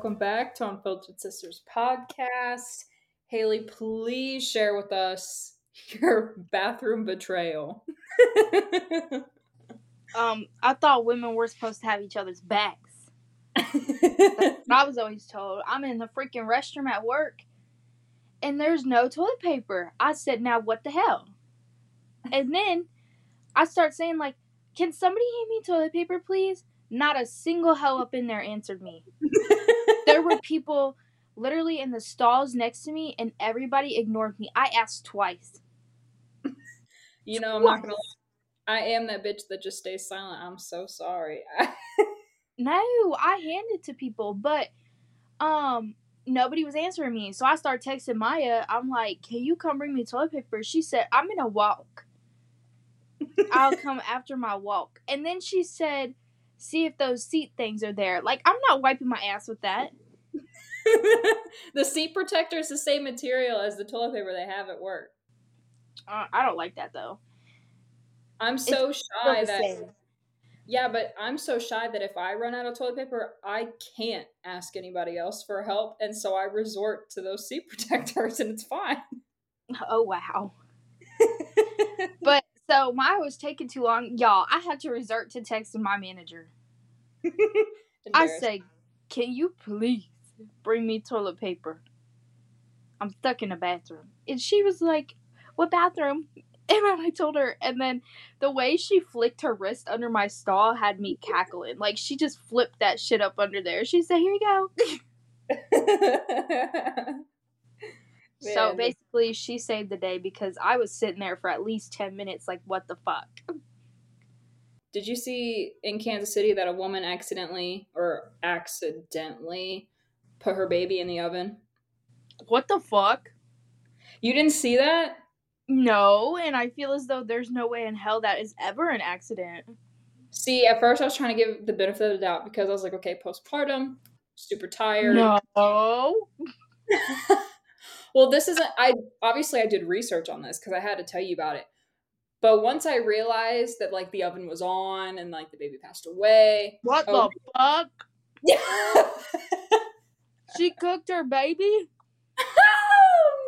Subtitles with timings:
[0.00, 2.84] Welcome back to Unfiltered Sisters podcast.
[3.26, 5.56] Haley, please share with us
[5.88, 7.84] your bathroom betrayal.
[10.16, 13.10] Um, I thought women were supposed to have each other's backs.
[13.56, 15.60] I was always told.
[15.68, 17.42] I'm in the freaking restroom at work,
[18.42, 19.92] and there's no toilet paper.
[20.00, 21.28] I said, "Now what the hell?"
[22.32, 22.86] And then
[23.54, 24.34] I start saying, "Like,
[24.76, 28.82] can somebody hand me toilet paper, please?" Not a single hell up in there answered
[28.82, 29.04] me.
[30.06, 30.96] There were people
[31.36, 34.50] literally in the stalls next to me, and everybody ignored me.
[34.54, 35.60] I asked twice.
[37.24, 37.98] you know, I'm not gonna lie.
[38.68, 40.42] I am that bitch that just stays silent.
[40.42, 41.40] I'm so sorry.
[42.60, 44.68] No, I handed to people, but
[45.40, 45.94] um
[46.26, 47.32] nobody was answering me.
[47.32, 48.66] So I start texting Maya.
[48.68, 52.04] I'm like, "Can you come bring me toilet paper?" She said, "I'm gonna walk.
[53.50, 56.14] I'll come after my walk." And then she said,
[56.60, 59.90] "See if those seat things are there." Like, I'm not wiping my ass with that.
[61.74, 65.10] the seat protector is the same material as the toilet paper they have at work.
[66.08, 67.18] Uh, I don't like that though.
[68.40, 68.92] I'm so Still
[69.24, 69.84] shy that same.
[70.66, 74.26] yeah, but I'm so shy that if I run out of toilet paper, I can't
[74.44, 78.64] ask anybody else for help, and so I resort to those seat protectors, and it's
[78.64, 78.98] fine.
[79.88, 80.52] Oh wow.
[82.22, 84.46] But so Maya was taking too long, y'all.
[84.50, 86.48] I had to resort to texting my manager.
[88.14, 88.60] I said,
[89.08, 90.04] "Can you please
[90.62, 91.80] bring me toilet paper?
[93.00, 95.14] I'm stuck in a bathroom." And she was like,
[95.56, 96.28] "What bathroom?"
[96.72, 98.00] And then I told her, and then
[98.38, 101.78] the way she flicked her wrist under my stall had me cackling.
[101.78, 103.84] Like she just flipped that shit up under there.
[103.84, 104.70] She said, "Here you
[105.50, 107.14] go."
[108.40, 112.16] so basically, she saved the day because I was sitting there for at least ten
[112.16, 112.48] minutes.
[112.48, 113.28] Like, what the fuck?
[114.92, 119.88] Did you see in Kansas City that a woman accidentally or accidentally
[120.40, 121.58] put her baby in the oven?
[122.48, 123.30] What the fuck?
[124.20, 125.18] You didn't see that?
[125.68, 129.00] No, and I feel as though there's no way in hell that is ever an
[129.00, 129.64] accident.
[130.32, 132.72] See, at first I was trying to give the benefit of the doubt because I
[132.72, 133.96] was like, okay, postpartum,
[134.34, 135.14] super tired.
[135.14, 135.38] No.
[138.14, 138.66] well, this isn't.
[138.78, 141.66] I obviously I did research on this because I had to tell you about it.
[142.42, 146.06] But once I realized that like the oven was on and like the baby passed
[146.06, 147.28] away, What Oh.
[147.28, 147.88] the fuck?
[148.42, 149.10] yeah.
[150.56, 151.88] She cooked her baby?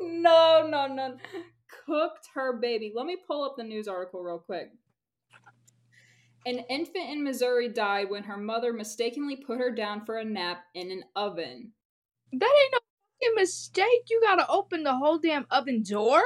[0.03, 1.17] no, no, no.
[1.87, 2.93] Cooked her baby.
[2.95, 4.71] Let me pull up the news article real quick.
[6.47, 10.65] An infant in Missouri died when her mother mistakenly put her down for a nap
[10.75, 11.73] in an oven.
[12.33, 12.79] That ain't no
[13.23, 14.07] fucking mistake.
[14.09, 16.23] You gotta open the whole damn oven door?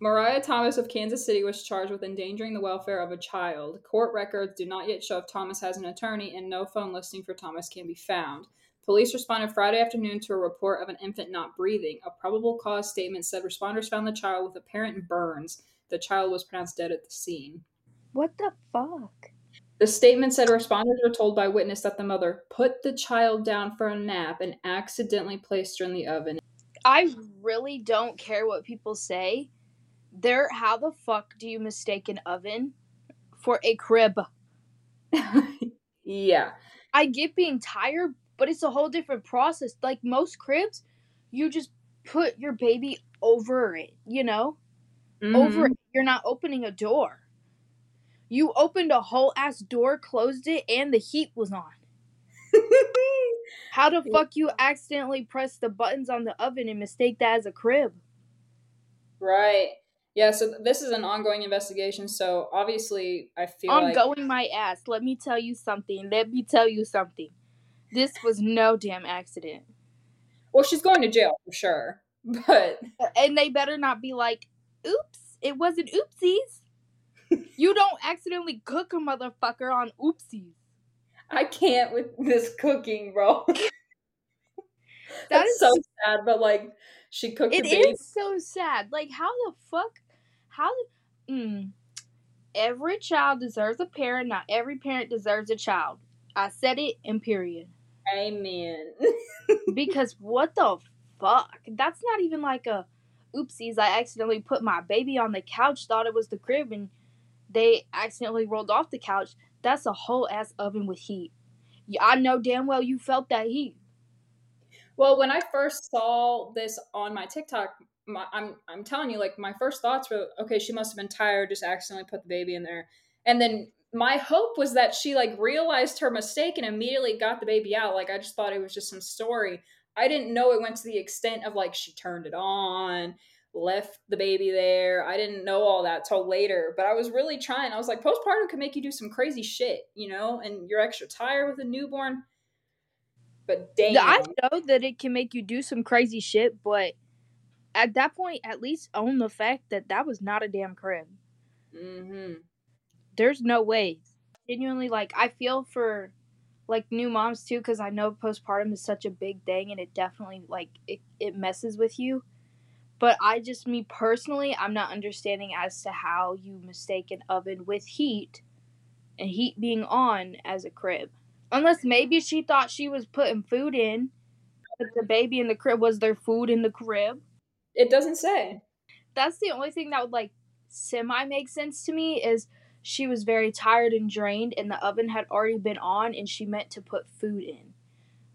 [0.00, 3.82] Mariah Thomas of Kansas City was charged with endangering the welfare of a child.
[3.82, 7.22] Court records do not yet show if Thomas has an attorney, and no phone listing
[7.22, 8.46] for Thomas can be found.
[8.82, 11.98] Police responded Friday afternoon to a report of an infant not breathing.
[12.06, 15.62] A probable cause statement said responders found the child with apparent burns.
[15.90, 17.62] The child was pronounced dead at the scene.
[18.12, 19.30] What the fuck?
[19.80, 23.76] The statement said responders were told by witness that the mother put the child down
[23.76, 26.38] for a nap and accidentally placed her in the oven.
[26.84, 29.48] I really don't care what people say.
[30.12, 32.74] There how the fuck do you mistake an oven
[33.38, 34.20] for a crib?
[36.04, 36.50] yeah.
[36.92, 39.76] I get being tired, but it's a whole different process.
[39.82, 40.82] Like most cribs,
[41.30, 41.70] you just
[42.04, 44.58] put your baby over it, you know?
[45.22, 45.36] Mm-hmm.
[45.36, 45.78] Over it.
[45.94, 47.19] You're not opening a door.
[48.30, 51.64] You opened a whole ass door, closed it, and the heat was on.
[53.72, 57.44] How the fuck you accidentally press the buttons on the oven and mistake that as
[57.44, 57.92] a crib?
[59.18, 59.70] Right.
[60.14, 64.46] Yeah, so this is an ongoing investigation, so obviously I feel I'm like going my
[64.54, 64.82] ass.
[64.86, 66.08] Let me tell you something.
[66.10, 67.30] Let me tell you something.
[67.92, 69.64] This was no damn accident.
[70.52, 72.00] well she's going to jail for sure.
[72.46, 72.80] But
[73.16, 74.46] And they better not be like,
[74.86, 76.60] oops, it wasn't oopsies.
[77.56, 80.52] you don't accidentally cook a motherfucker on oopsies.
[81.30, 83.44] I can't with this cooking, bro.
[85.28, 85.72] That That's is so
[86.04, 86.70] sad, but like
[87.10, 88.90] she cooked It the so sad.
[88.92, 90.00] Like, how the fuck?
[90.48, 90.68] How?
[90.68, 91.70] the- Mm.
[92.56, 94.28] Every child deserves a parent.
[94.28, 95.98] Not every parent deserves a child.
[96.34, 97.68] I said it, and period.
[98.16, 98.92] Amen.
[99.74, 100.78] Because what the
[101.20, 101.60] fuck?
[101.68, 102.86] That's not even like a
[103.34, 103.78] oopsies.
[103.78, 106.88] I accidentally put my baby on the couch, thought it was the crib, and
[107.50, 109.30] they accidentally rolled off the couch.
[109.62, 111.32] That's a whole ass oven with heat.
[112.00, 113.76] I know damn well you felt that heat.
[114.96, 117.70] Well, when I first saw this on my TikTok,
[118.06, 121.08] my, I'm I'm telling you, like my first thoughts were, okay, she must have been
[121.08, 122.88] tired, just accidentally put the baby in there,
[123.26, 127.46] and then my hope was that she like realized her mistake and immediately got the
[127.46, 127.94] baby out.
[127.94, 129.60] Like I just thought it was just some story.
[129.96, 133.14] I didn't know it went to the extent of like she turned it on,
[133.54, 135.04] left the baby there.
[135.04, 137.72] I didn't know all that till later, but I was really trying.
[137.72, 140.80] I was like, postpartum can make you do some crazy shit, you know, and you're
[140.80, 142.22] extra tired with a newborn.
[143.46, 143.96] But damn.
[143.98, 146.92] I know that it can make you do some crazy shit, but
[147.74, 151.06] at that point, at least own the fact that that was not a damn crib.
[151.76, 152.34] Mm-hmm.
[153.16, 154.00] There's no way.
[154.48, 156.12] Genuinely, like, I feel for
[156.68, 159.92] like new moms too because i know postpartum is such a big thing and it
[159.92, 162.22] definitely like it, it messes with you
[163.00, 167.64] but i just me personally i'm not understanding as to how you mistake an oven
[167.66, 168.42] with heat
[169.20, 171.10] and heat being on as a crib.
[171.52, 174.10] Unless maybe she thought she was putting food in
[174.78, 177.20] but the baby in the crib was there food in the crib?
[177.74, 178.62] It doesn't say.
[179.14, 180.30] That's the only thing that would like
[180.68, 182.46] semi make sense to me is
[182.82, 186.46] she was very tired and drained and the oven had already been on and she
[186.46, 187.74] meant to put food in.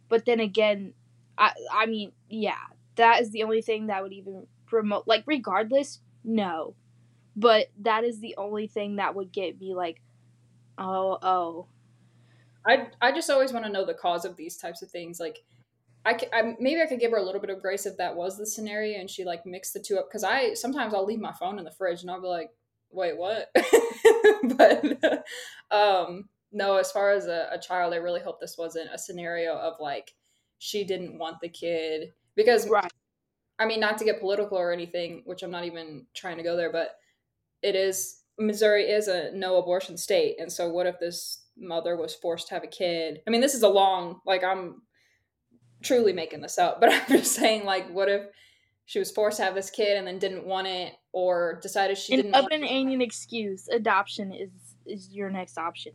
[0.07, 0.93] But then again
[1.37, 5.99] i i mean yeah that is the only thing that would even promote like regardless
[6.23, 6.75] no
[7.35, 10.01] but that is the only thing that would get me like
[10.77, 11.67] oh oh
[12.65, 15.43] i i just always want to know the cause of these types of things like
[16.05, 18.37] I, I maybe I could give her a little bit of grace if that was
[18.37, 21.33] the scenario and she like mixed the two up because I sometimes I'll leave my
[21.33, 22.51] phone in the fridge and I'll be like,
[22.91, 23.49] wait, what?
[24.55, 25.25] but
[25.71, 29.55] um, no, as far as a, a child, I really hope this wasn't a scenario
[29.55, 30.13] of like
[30.59, 32.91] she didn't want the kid because right.
[33.57, 36.55] I mean, not to get political or anything, which I'm not even trying to go
[36.57, 36.95] there, but
[37.61, 42.15] it is Missouri is a no abortion state, and so what if this mother was
[42.15, 43.21] forced to have a kid?
[43.25, 44.81] I mean, this is a long like I'm
[45.81, 48.23] truly making this up, but I'm just saying like, what if
[48.85, 52.13] she was forced to have this kid and then didn't want it or decided she
[52.13, 53.67] an didn't oven ain't an excuse.
[53.69, 54.51] Adoption is
[54.85, 55.93] is your next option.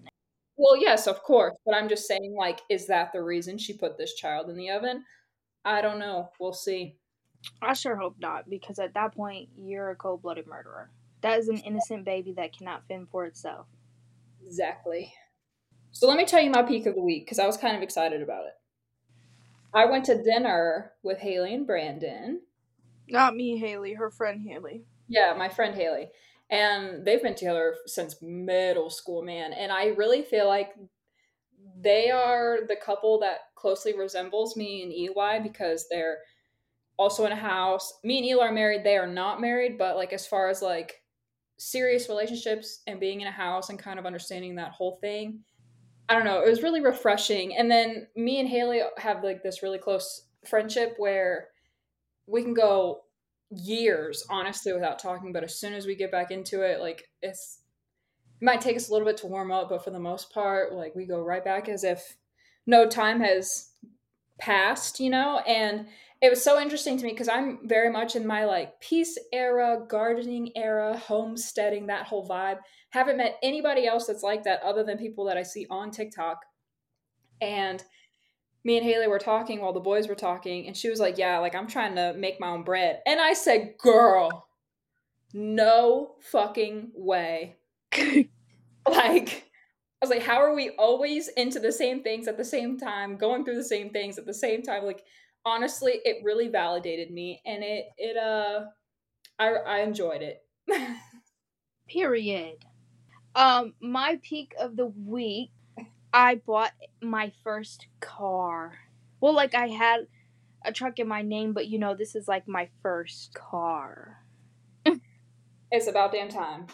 [0.57, 3.97] Well yes of course but i'm just saying like is that the reason she put
[3.97, 5.05] this child in the oven?
[5.65, 6.31] I don't know.
[6.41, 6.97] We'll see
[7.63, 10.91] i sure hope not because at that point you're a cold-blooded murderer
[11.23, 13.67] that is an innocent baby that cannot fend for itself
[14.45, 15.13] exactly
[15.93, 17.83] so let me tell you my peak of the week because i was kind of
[17.83, 18.55] excited about it
[19.75, 22.41] i went to dinner with haley and brandon
[23.11, 23.95] not me, Haley.
[23.95, 24.85] Her friend Haley.
[25.09, 26.09] Yeah, my friend Haley.
[26.51, 29.53] And they've been together since middle school, man.
[29.53, 30.71] And I really feel like
[31.81, 36.19] they are the couple that closely resembles me and Eli because they're
[37.01, 37.95] also in a house.
[38.05, 38.85] Me and Eli are married.
[38.85, 41.03] They are not married, but like as far as like
[41.57, 45.41] serious relationships and being in a house and kind of understanding that whole thing,
[46.11, 46.43] I don't know.
[46.43, 47.57] It was really refreshing.
[47.57, 51.49] And then me and Haley have like this really close friendship where
[52.27, 53.01] we can go
[53.51, 57.63] years honestly without talking but as soon as we get back into it like it's
[58.41, 60.73] it might take us a little bit to warm up but for the most part
[60.73, 62.17] like we go right back as if
[62.65, 63.73] no time has
[64.39, 65.87] passed you know and
[66.23, 69.81] it was so interesting to me because i'm very much in my like peace era
[69.89, 72.59] gardening era homesteading that whole vibe
[72.91, 76.45] haven't met anybody else that's like that other than people that i see on tiktok
[77.41, 77.85] and
[78.65, 81.39] me and Haley were talking while the boys were talking, and she was like, Yeah,
[81.39, 83.01] like I'm trying to make my own bread.
[83.07, 84.49] And I said, Girl,
[85.33, 87.57] no fucking way.
[87.97, 88.29] like,
[88.87, 93.17] I was like, How are we always into the same things at the same time,
[93.17, 94.85] going through the same things at the same time?
[94.85, 95.05] Like,
[95.45, 98.67] honestly, it really validated me, and it, it, uh,
[99.39, 100.43] I, I enjoyed it.
[101.89, 102.57] Period.
[103.35, 105.51] Um, my peak of the week
[106.13, 108.79] I bought my first car.
[109.21, 110.07] Well, like I had
[110.65, 114.25] a truck in my name, but you know, this is like my first car.
[115.71, 116.67] it's about damn time.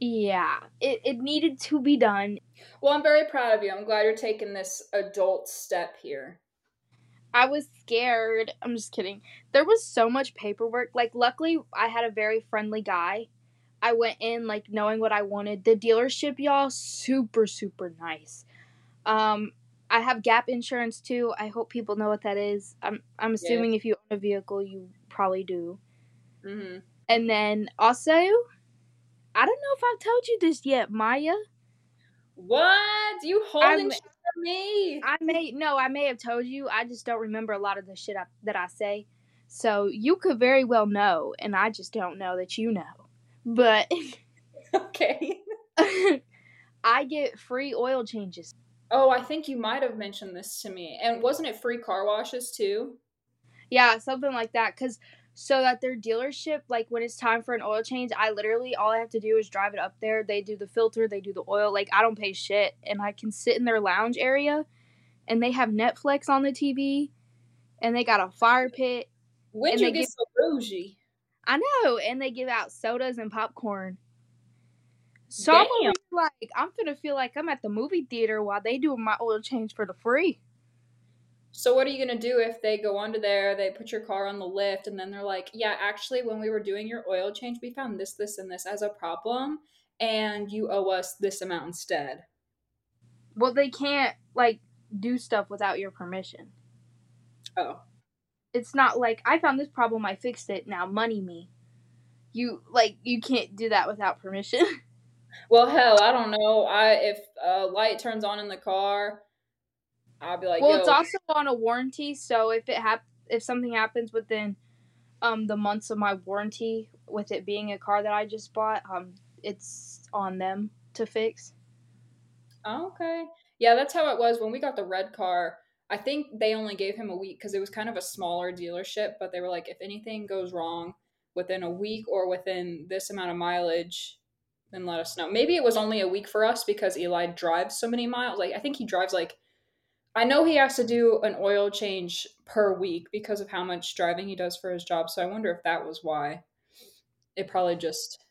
[0.00, 2.38] Yeah, it, it needed to be done.
[2.80, 3.70] Well, I'm very proud of you.
[3.70, 6.40] I'm glad you're taking this adult step here.
[7.34, 8.52] I was scared.
[8.62, 9.22] I'm just kidding.
[9.52, 10.90] There was so much paperwork.
[10.94, 13.28] Like, luckily, I had a very friendly guy
[13.82, 15.64] I went in like knowing what I wanted.
[15.64, 18.44] The dealership, y'all, super super nice.
[19.04, 19.50] Um,
[19.90, 21.34] I have Gap insurance too.
[21.38, 22.76] I hope people know what that is.
[22.80, 25.78] I'm I'm assuming if you own a vehicle, you probably do.
[26.46, 26.78] Mm-hmm.
[27.08, 31.34] And then also, I don't know if I've told you this yet, Maya.
[32.36, 33.96] What you holding for
[34.36, 35.00] me?
[35.04, 36.68] I may no, I may have told you.
[36.68, 39.06] I just don't remember a lot of the shit I, that I say.
[39.48, 42.82] So you could very well know, and I just don't know that you know.
[43.44, 43.90] But
[44.74, 45.40] okay.
[46.84, 48.54] I get free oil changes.
[48.90, 51.00] Oh, I think you might have mentioned this to me.
[51.02, 52.98] And wasn't it free car washes too?
[53.70, 54.98] Yeah, something like that cuz
[55.34, 58.90] so that their dealership, like when it's time for an oil change, I literally all
[58.90, 60.22] I have to do is drive it up there.
[60.22, 61.72] They do the filter, they do the oil.
[61.72, 64.66] Like I don't pay shit, and I can sit in their lounge area,
[65.26, 67.10] and they have Netflix on the TV,
[67.80, 69.08] and they got a fire pit.
[69.52, 70.98] When you get give- so bougie?
[71.44, 73.98] I know, and they give out sodas and popcorn.
[75.28, 75.92] So I'm Damn.
[76.12, 79.40] like I'm gonna feel like I'm at the movie theater while they doing my oil
[79.40, 80.38] change for the free.
[81.52, 84.26] So what are you gonna do if they go onto there, they put your car
[84.26, 87.30] on the lift, and then they're like, "Yeah, actually, when we were doing your oil
[87.32, 89.60] change, we found this, this, and this as a problem,
[90.00, 92.24] and you owe us this amount instead."
[93.36, 94.60] Well, they can't like
[94.98, 96.52] do stuff without your permission.
[97.56, 97.82] Oh,
[98.54, 100.66] It's not like I found this problem, I fixed it.
[100.66, 101.50] Now money me.
[102.32, 104.64] You like you can't do that without permission.
[105.50, 106.64] well, hell, I don't know.
[106.64, 109.22] I if a light turns on in the car,
[110.22, 113.42] I'll be like, well, "Yo, it's also on a warranty, so if it hap- if
[113.42, 114.56] something happens within
[115.22, 118.82] um the months of my warranty with it being a car that I just bought,
[118.90, 121.54] um it's on them to fix.
[122.64, 123.24] Oh, okay.
[123.58, 125.58] Yeah, that's how it was when we got the red car.
[125.90, 128.52] I think they only gave him a week because it was kind of a smaller
[128.52, 130.94] dealership, but they were like, if anything goes wrong
[131.34, 134.18] within a week or within this amount of mileage,
[134.70, 135.30] then let us know.
[135.30, 138.38] Maybe it was only a week for us because Eli drives so many miles.
[138.38, 139.36] Like, I think he drives like,
[140.14, 143.94] I know he has to do an oil change per week because of how much
[143.96, 145.08] driving he does for his job.
[145.08, 146.42] So I wonder if that was why.
[147.36, 148.24] It probably just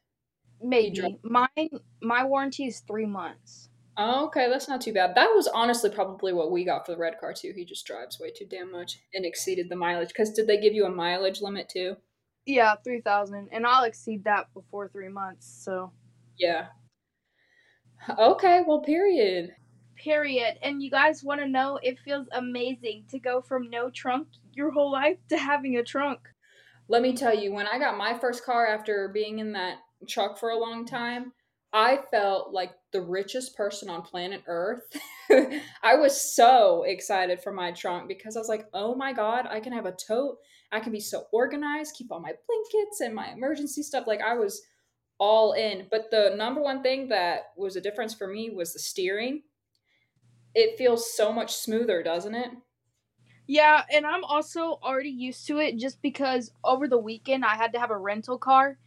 [0.62, 1.70] Maybe mine
[2.02, 3.70] my warranty is three months.
[3.98, 5.16] Oh, okay, that's not too bad.
[5.16, 7.52] That was honestly probably what we got for the red car too.
[7.56, 10.10] He just drives way too damn much and exceeded the mileage.
[10.10, 11.98] Because did they give you a mileage limit too?
[12.46, 15.48] Yeah, three thousand, and I'll exceed that before three months.
[15.48, 15.92] So
[16.38, 16.68] Yeah.
[18.18, 19.56] Okay, well, period.
[20.04, 20.58] Period.
[20.62, 21.80] And you guys want to know?
[21.82, 26.20] It feels amazing to go from no trunk your whole life to having a trunk.
[26.88, 29.78] Let me tell you, when I got my first car after being in that
[30.08, 31.32] truck for a long time,
[31.74, 34.84] I felt like the richest person on planet Earth.
[35.84, 39.62] I was so excited for my trunk because I was like, oh my God, I
[39.62, 40.38] can have a tote.
[40.74, 44.06] I can be so organized, keep all my blankets and my emergency stuff.
[44.08, 44.62] Like, I was
[45.18, 45.88] all in.
[45.90, 49.44] But the number one thing that was a difference for me was the steering.
[50.56, 52.52] It feels so much smoother, doesn't it?
[53.48, 57.74] Yeah, and I'm also already used to it just because over the weekend I had
[57.74, 58.78] to have a rental car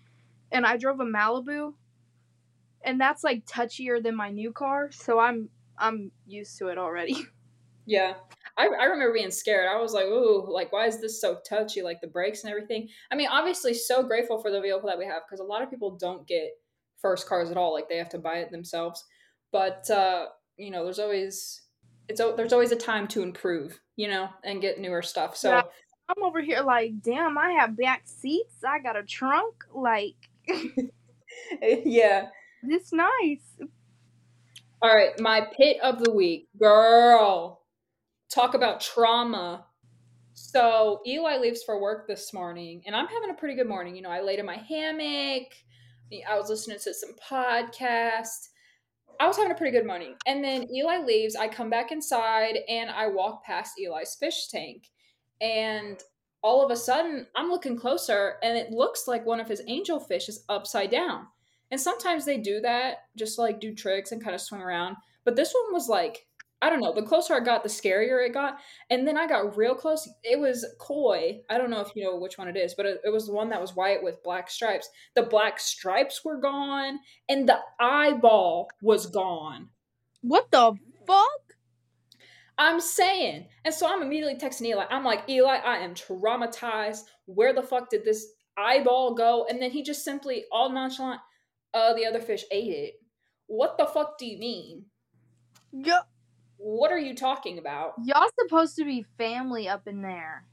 [0.52, 1.74] and I drove a Malibu
[2.82, 7.16] and that's like touchier than my new car, so I'm I'm used to it already.
[7.86, 8.14] Yeah.
[8.56, 9.68] I, I remember being scared.
[9.68, 11.82] I was like, ooh, like, why is this so touchy?
[11.82, 12.88] Like the brakes and everything.
[13.10, 15.70] I mean, obviously, so grateful for the vehicle that we have because a lot of
[15.70, 16.52] people don't get
[16.96, 17.72] first cars at all.
[17.74, 19.04] Like, they have to buy it themselves.
[19.52, 21.62] But, uh, you know, there's always.
[22.06, 25.36] It's there's always a time to improve, you know, and get newer stuff.
[25.36, 25.62] So Yeah.
[26.08, 28.62] I'm over here like, damn, I have back seats.
[28.66, 29.64] I got a trunk.
[29.72, 30.16] Like,
[31.62, 32.26] yeah.
[32.62, 33.68] this nice.
[34.82, 37.62] All right, my pit of the week, girl.
[38.30, 39.64] Talk about trauma.
[40.34, 43.96] So Eli leaves for work this morning, and I'm having a pretty good morning.
[43.96, 45.48] You know, I laid in my hammock.
[46.28, 48.48] I was listening to some podcast.
[49.20, 50.14] I was having a pretty good morning.
[50.26, 51.36] And then Eli leaves.
[51.36, 54.88] I come back inside and I walk past Eli's fish tank.
[55.40, 56.00] And
[56.42, 60.28] all of a sudden, I'm looking closer and it looks like one of his angelfish
[60.28, 61.26] is upside down.
[61.70, 64.96] And sometimes they do that, just like do tricks and kind of swim around.
[65.24, 66.26] But this one was like,
[66.64, 68.56] I don't know, the closer I got, the scarier it got.
[68.88, 70.08] And then I got real close.
[70.22, 71.42] It was koi.
[71.50, 73.34] I don't know if you know which one it is, but it, it was the
[73.34, 74.88] one that was white with black stripes.
[75.14, 79.68] The black stripes were gone, and the eyeball was gone.
[80.22, 80.74] What the
[81.06, 81.56] fuck?
[82.56, 83.48] I'm saying.
[83.66, 84.86] And so I'm immediately texting Eli.
[84.88, 87.02] I'm like, Eli, I am traumatized.
[87.26, 89.46] Where the fuck did this eyeball go?
[89.50, 91.20] And then he just simply, all nonchalant,
[91.74, 92.94] uh, the other fish ate it.
[93.48, 94.86] What the fuck do you mean?
[95.72, 95.98] Yo,
[96.56, 97.94] What are you talking about?
[98.04, 100.44] y'all supposed to be family up in there.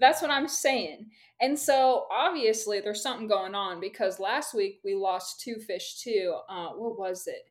[0.00, 1.06] That's what I'm saying.
[1.40, 6.34] And so obviously there's something going on because last week we lost two fish too.
[6.48, 7.50] Uh, what was it?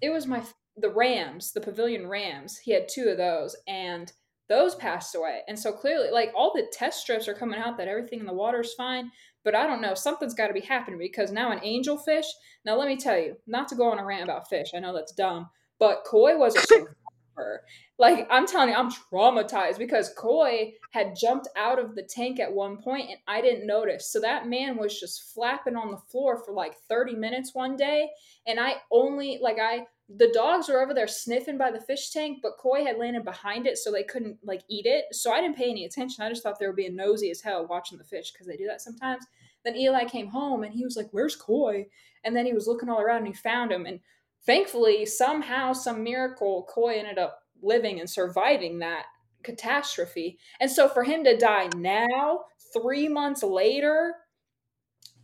[0.00, 0.42] It was my
[0.76, 2.58] the Rams, the Bolivian Rams.
[2.58, 4.12] He had two of those, and
[4.48, 5.40] those passed away.
[5.48, 8.32] And so clearly, like all the test strips are coming out that everything in the
[8.32, 9.10] water is fine.
[9.44, 12.26] But I don't know, something's got to be happening because now an angelfish.
[12.64, 14.68] Now let me tell you, not to go on a rant about fish.
[14.74, 17.62] I know that's dumb, but koi was a survivor.
[17.98, 22.52] Like I'm telling you, I'm traumatized because koi had jumped out of the tank at
[22.52, 24.10] one point and I didn't notice.
[24.12, 28.08] So that man was just flapping on the floor for like 30 minutes one day,
[28.46, 32.40] and I only like I the dogs were over there sniffing by the fish tank,
[32.42, 35.06] but Koi had landed behind it so they couldn't like eat it.
[35.12, 36.22] So I didn't pay any attention.
[36.22, 38.66] I just thought they were being nosy as hell watching the fish because they do
[38.66, 39.24] that sometimes.
[39.64, 41.86] Then Eli came home and he was like, Where's Koi?
[42.22, 43.86] And then he was looking all around and he found him.
[43.86, 44.00] And
[44.46, 49.06] thankfully, somehow, some miracle, Koi ended up living and surviving that
[49.42, 50.38] catastrophe.
[50.60, 54.14] And so for him to die now, three months later,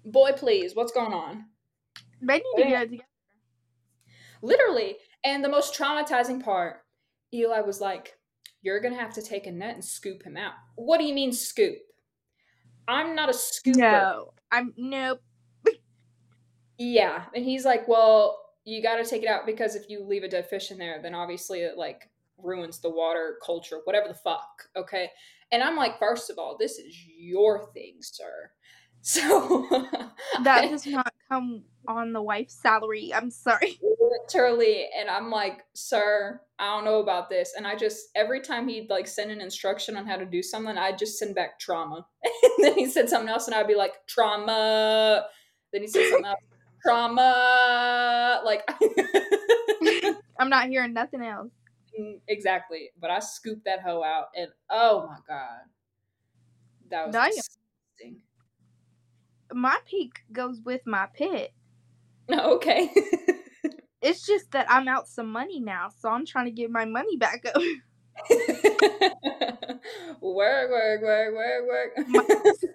[0.04, 1.46] boy, please, what's going on?
[2.22, 3.04] They need to get together.
[4.42, 4.96] Literally.
[5.24, 6.76] And the most traumatizing part,
[7.32, 8.16] Eli was like,
[8.62, 10.52] You're going to have to take a net and scoop him out.
[10.76, 11.76] What do you mean, scoop?
[12.88, 13.76] I'm not a scooper.
[13.76, 15.20] No, I'm nope.
[16.78, 17.24] Yeah.
[17.34, 18.38] And he's like, Well,
[18.70, 21.00] you got to take it out because if you leave a dead fish in there,
[21.02, 22.08] then obviously it like
[22.38, 24.68] ruins the water culture, whatever the fuck.
[24.76, 25.10] Okay.
[25.52, 28.50] And I'm like, First of all, this is your thing, sir.
[29.02, 29.66] So
[30.44, 33.14] That does not come on the wife's salary.
[33.14, 33.80] I'm sorry.
[34.10, 38.68] literally and i'm like sir i don't know about this and i just every time
[38.68, 42.06] he'd like send an instruction on how to do something i'd just send back trauma
[42.42, 45.24] and then he said something else and i'd be like trauma
[45.72, 46.40] then he said something else
[46.82, 48.62] trauma like
[50.38, 51.50] I'm not hearing nothing else.
[51.98, 55.62] Mm, exactly but i scooped that hoe out and oh my god
[56.88, 57.26] that was Damn.
[57.30, 58.22] disgusting
[59.52, 61.52] My peak goes with my pit.
[62.32, 62.88] okay
[64.02, 67.16] It's just that I'm out some money now, so I'm trying to get my money
[67.18, 67.60] back up.
[70.22, 72.24] work work work work work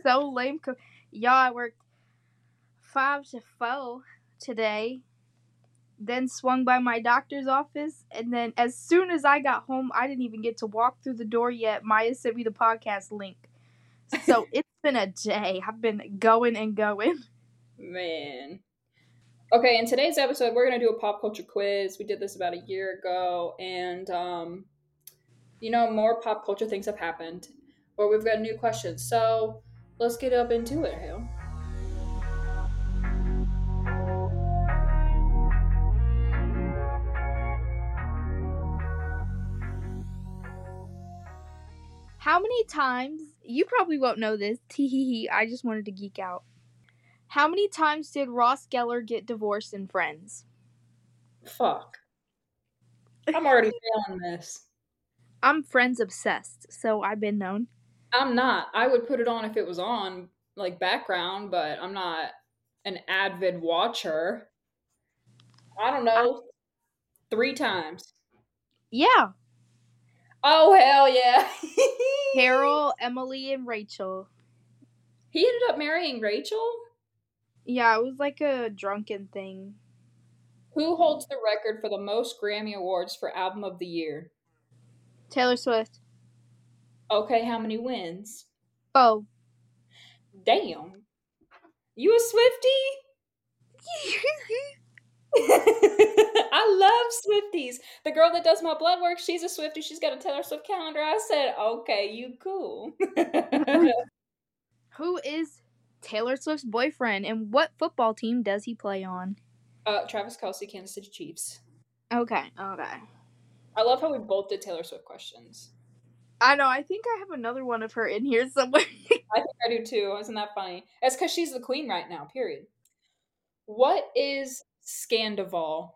[0.04, 0.60] so lame.
[0.60, 0.76] Co-
[1.12, 1.80] Y'all, I worked
[2.96, 4.04] five to four
[4.40, 5.02] today.
[6.00, 10.08] Then swung by my doctor's office, and then as soon as I got home, I
[10.08, 11.84] didn't even get to walk through the door yet.
[11.84, 13.38] Maya sent me the podcast link.
[14.24, 15.62] So it's been a day.
[15.66, 17.20] I've been going and going.
[17.78, 18.60] Man.
[19.54, 21.98] Okay, in today's episode, we're gonna do a pop culture quiz.
[22.00, 24.66] We did this about a year ago, and um,
[25.60, 27.48] you know, more pop culture things have happened,
[27.98, 29.08] or we've got new questions.
[29.08, 29.62] So
[29.98, 31.26] let's get up into it, Hale.
[42.26, 45.92] How many times, you probably won't know this, tee hee hee, I just wanted to
[45.92, 46.42] geek out.
[47.28, 50.44] How many times did Ross Geller get divorced in Friends?
[51.46, 52.00] Fuck.
[53.28, 53.72] I'm already
[54.08, 54.64] feeling this.
[55.44, 57.68] I'm Friends obsessed, so I've been known.
[58.12, 58.70] I'm not.
[58.74, 62.32] I would put it on if it was on, like background, but I'm not
[62.86, 64.50] an avid watcher.
[65.80, 66.42] I don't know.
[67.30, 68.16] Three times.
[68.90, 69.28] Yeah,
[70.48, 71.48] Oh hell yeah.
[72.36, 74.30] Carol, Emily, and Rachel.
[75.32, 76.64] He ended up marrying Rachel?
[77.66, 79.74] Yeah, it was like a drunken thing.
[80.76, 84.30] Who holds the record for the most Grammy Awards for Album of the Year?
[85.32, 86.00] Taylor Swift.
[87.10, 88.46] Okay, how many wins?
[88.94, 89.26] Oh.
[90.46, 91.02] Damn.
[91.96, 92.70] You a Swifty?
[96.52, 97.76] I love Swifties.
[98.04, 99.82] The girl that does my blood work, she's a Swifty.
[99.82, 101.02] She's got a Taylor Swift calendar.
[101.02, 102.94] I said, okay, you cool.
[104.98, 105.62] Who is
[106.02, 109.36] Taylor Swift's boyfriend and what football team does he play on?
[109.86, 111.62] uh, Travis Kelce, Kansas City Chiefs.
[112.14, 112.94] Okay, okay.
[113.78, 115.72] I love how we both did Taylor Swift questions.
[116.42, 118.84] I know, I think I have another one of her in here somewhere.
[119.12, 120.18] I think I do too.
[120.20, 120.86] Isn't that funny?
[121.02, 122.66] It's because she's the queen right now, period.
[123.66, 125.96] What is Scandoval?